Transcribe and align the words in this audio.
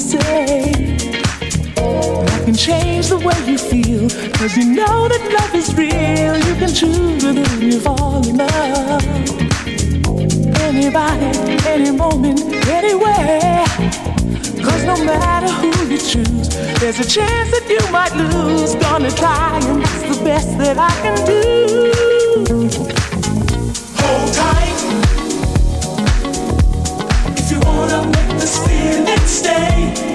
I 0.00 0.04
can 2.44 2.54
change 2.54 3.08
the 3.08 3.18
way 3.18 3.34
you 3.50 3.58
feel, 3.58 4.08
cause 4.38 4.56
you 4.56 4.72
know 4.72 5.08
that 5.08 5.32
love 5.32 5.52
is 5.56 5.74
real. 5.74 6.38
You 6.38 6.54
can 6.54 6.72
choose 6.72 7.24
whether 7.24 7.64
you 7.64 7.80
fall 7.80 8.24
in 8.24 8.36
love. 8.36 9.02
Anybody, 10.60 11.26
any 11.66 11.90
moment, 11.90 12.42
anywhere. 12.68 13.64
Cause 14.62 14.84
no 14.84 15.02
matter 15.04 15.48
who 15.48 15.72
you 15.90 15.98
choose, 15.98 16.48
there's 16.78 17.00
a 17.00 17.04
chance 17.04 17.50
that 17.50 17.66
you 17.68 17.80
might 17.90 18.14
lose. 18.14 18.76
Gonna 18.76 19.10
try, 19.10 19.58
and 19.64 19.82
that's 19.82 20.16
the 20.16 20.24
best 20.24 20.56
that 20.58 20.78
I 20.78 20.92
can 21.02 21.26
do. 21.26 22.97
Stay, 29.28 30.07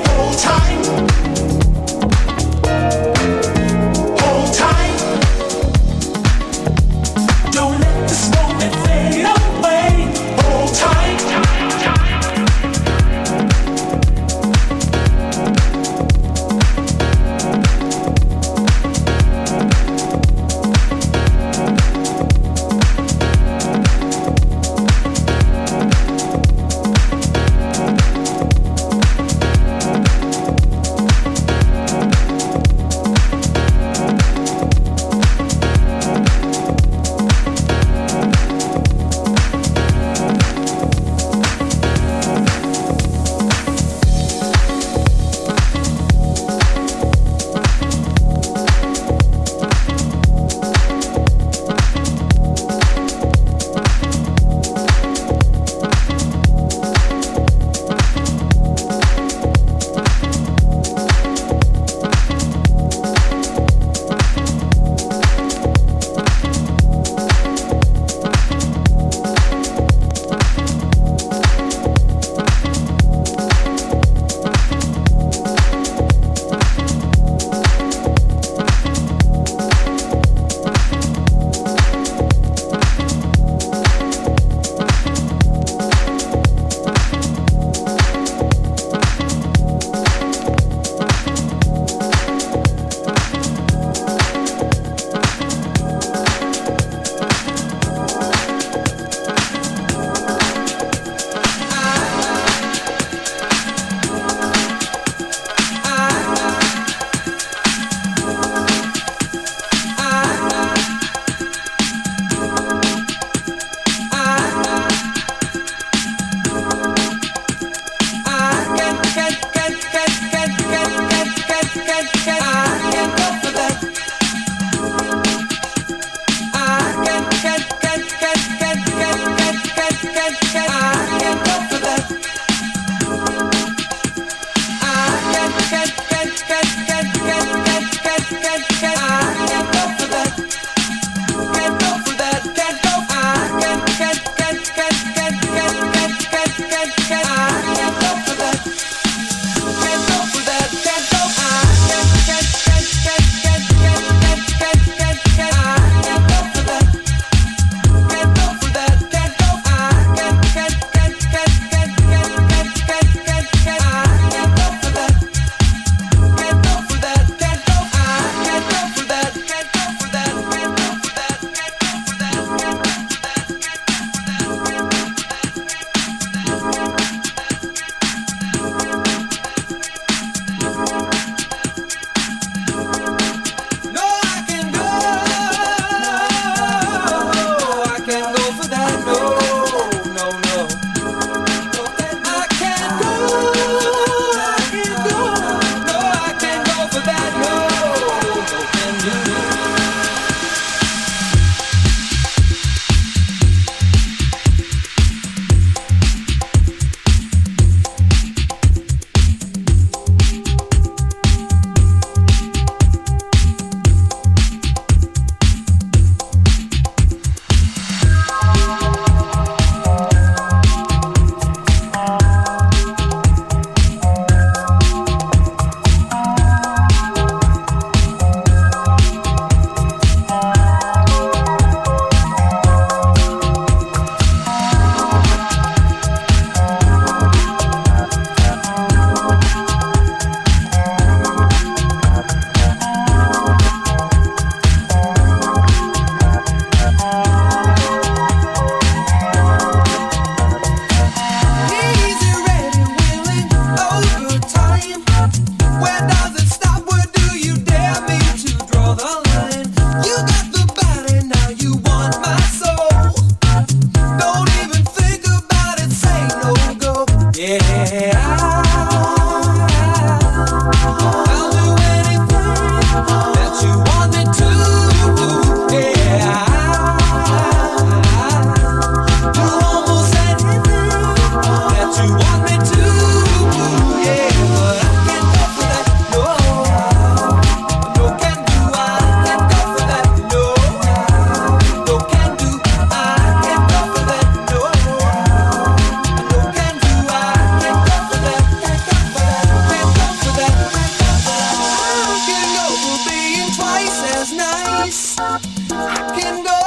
I 304.85 306.19
can 306.19 306.43
go 306.43 306.62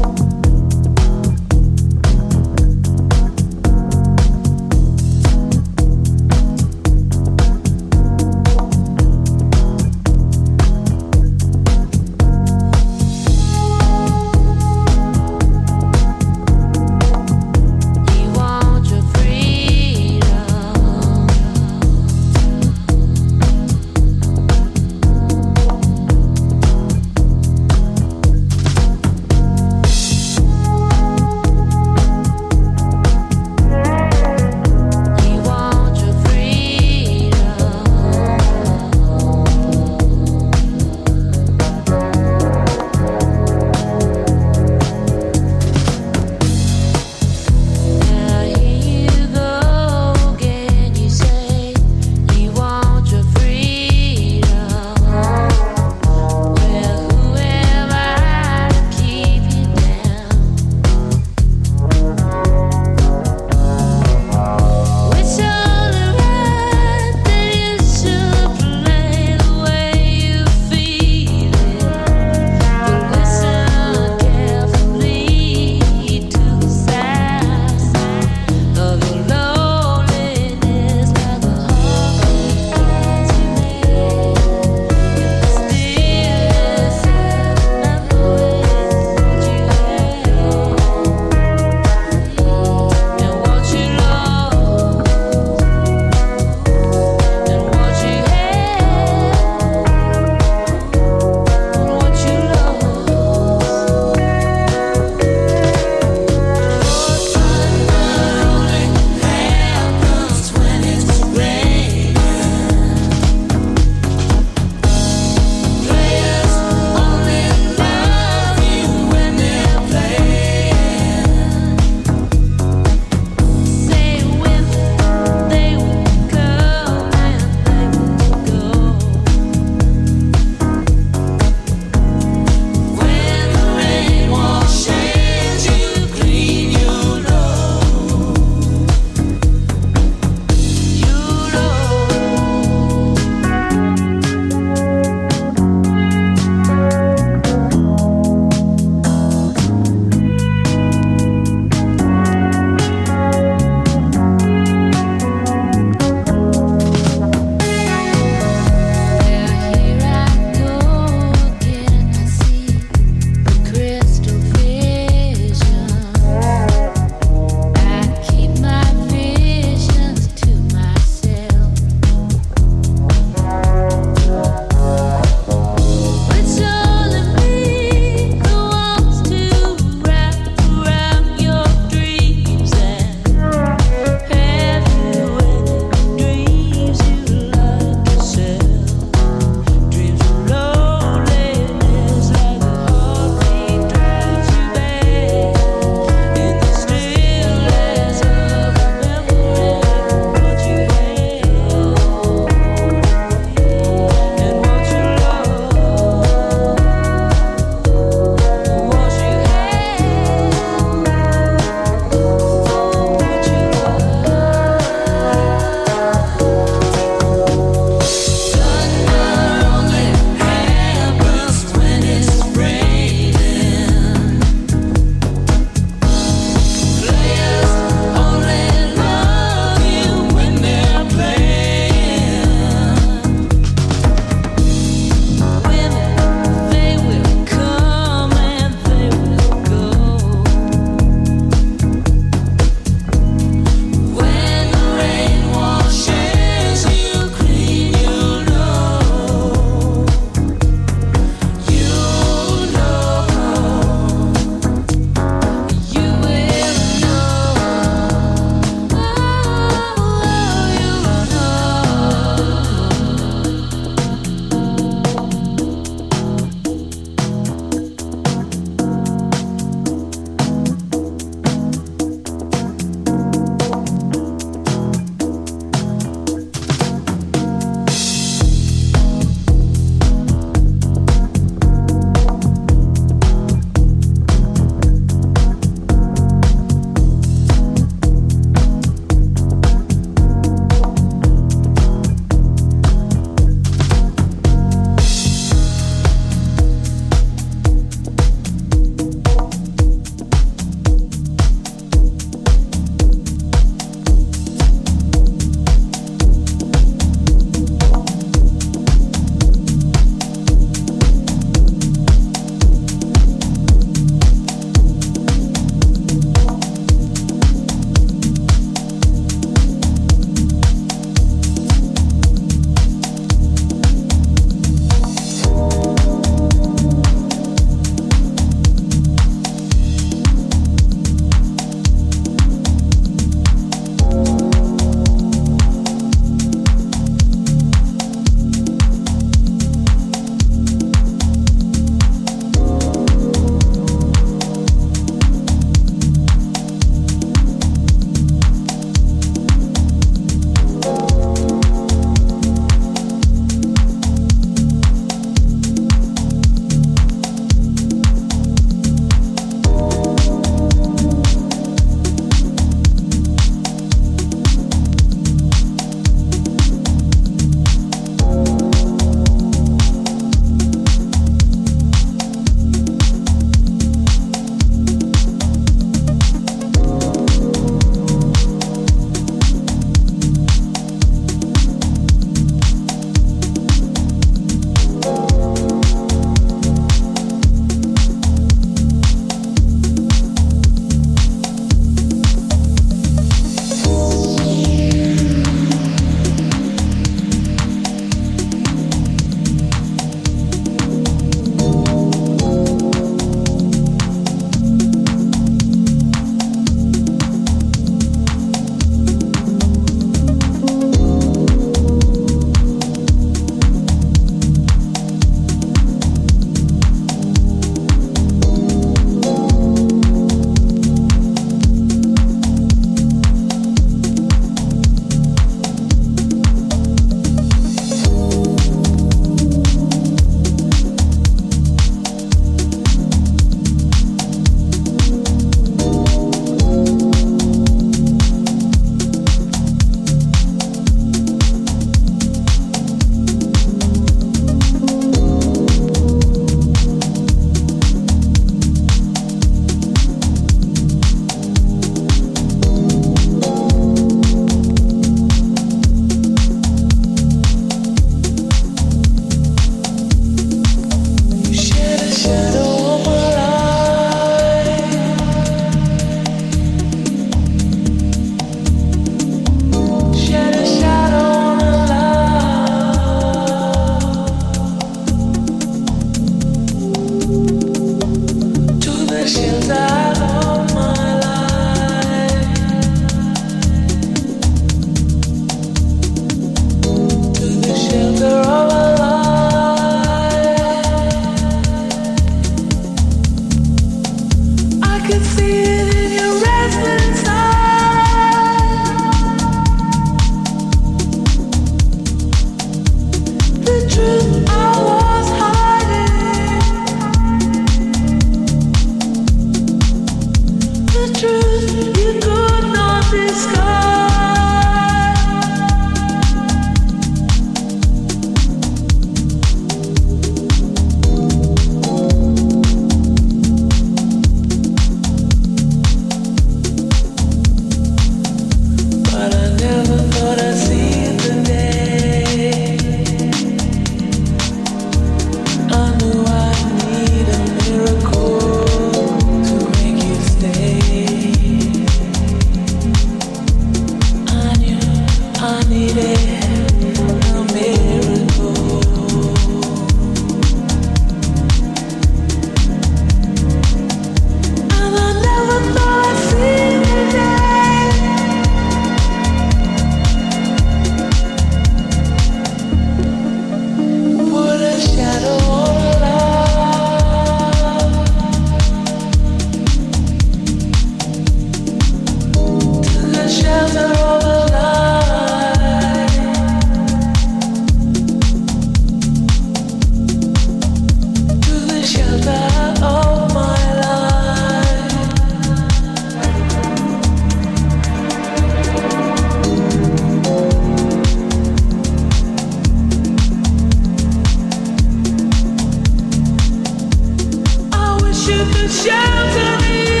wanna 599.15 600.00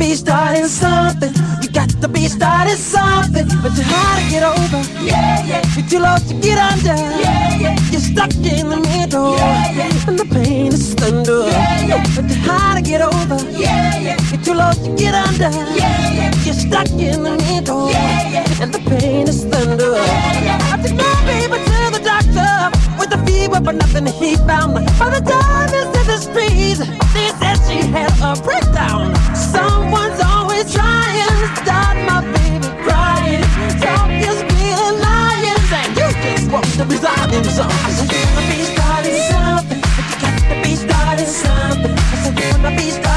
be 0.00 0.14
starting 0.14 0.66
something. 0.66 1.30
You 1.60 1.68
got 1.68 1.90
to 2.00 2.08
be 2.08 2.26
starting 2.26 2.74
something, 2.76 3.46
but 3.62 3.72
you're 3.76 3.84
hard 3.84 4.24
to 4.24 4.30
get 4.30 4.42
over. 4.42 4.80
Yeah, 5.04 5.44
yeah. 5.44 5.62
You're 5.76 5.86
too 5.86 6.00
low 6.00 6.16
to 6.16 6.34
get 6.40 6.56
under. 6.56 6.96
Yeah, 6.96 7.60
yeah. 7.60 7.76
You're 7.92 8.00
stuck 8.00 8.32
in 8.34 8.70
the 8.70 8.80
middle, 8.80 9.36
yeah, 9.36 9.76
yeah. 9.76 10.08
and 10.08 10.18
the 10.18 10.24
pain 10.24 10.72
is 10.72 10.94
thunder. 10.94 11.44
Yeah, 11.46 11.86
yeah. 11.86 12.04
But 12.16 12.24
you're 12.30 12.44
hard 12.48 12.78
to 12.78 12.90
get 12.90 13.02
over. 13.02 13.38
Yeah, 13.52 14.00
yeah. 14.00 14.16
You're 14.32 14.42
too 14.42 14.54
low 14.54 14.72
to 14.72 14.90
get 14.96 15.14
under. 15.14 15.52
Yeah, 15.76 16.16
yeah. 16.18 16.32
You're 16.44 16.54
stuck 16.54 16.88
in 16.88 17.22
the 17.22 17.36
middle, 17.36 17.90
yeah, 17.90 18.30
yeah. 18.34 18.62
and 18.62 18.72
the 18.72 18.80
pain 18.88 19.28
is 19.28 19.44
thunder. 19.44 19.92
Yeah, 20.00 20.44
yeah. 20.46 20.72
I 20.72 20.76
took 20.80 20.96
my 20.96 21.12
baby 21.28 21.58
to 21.68 21.78
the 21.92 22.02
doctor 22.02 22.50
with 22.98 23.12
a 23.12 23.20
fever, 23.26 23.60
but 23.60 23.74
nothing 23.74 24.06
he 24.06 24.36
found. 24.48 24.74
By 24.98 25.10
the 25.10 25.20
time 25.20 25.68
it's 25.74 25.92
in 26.00 26.06
the 26.08 26.18
streets, 26.18 26.80
they 27.12 27.28
said 27.38 27.56
she 27.68 27.84
had 27.92 28.12
a 28.24 28.40
breakdown. 28.40 29.14
Someone's 29.34 29.69
I 35.52 35.64
said 35.68 35.96
you. 35.96 36.52
Wanna 36.52 36.86
be 36.88 36.96
starting 36.96 37.44
something. 37.44 37.76
I 37.76 37.92
said 42.22 42.38
you 42.38 42.52
wanna 42.62 42.76
be 42.76 42.90
starting 42.90 43.09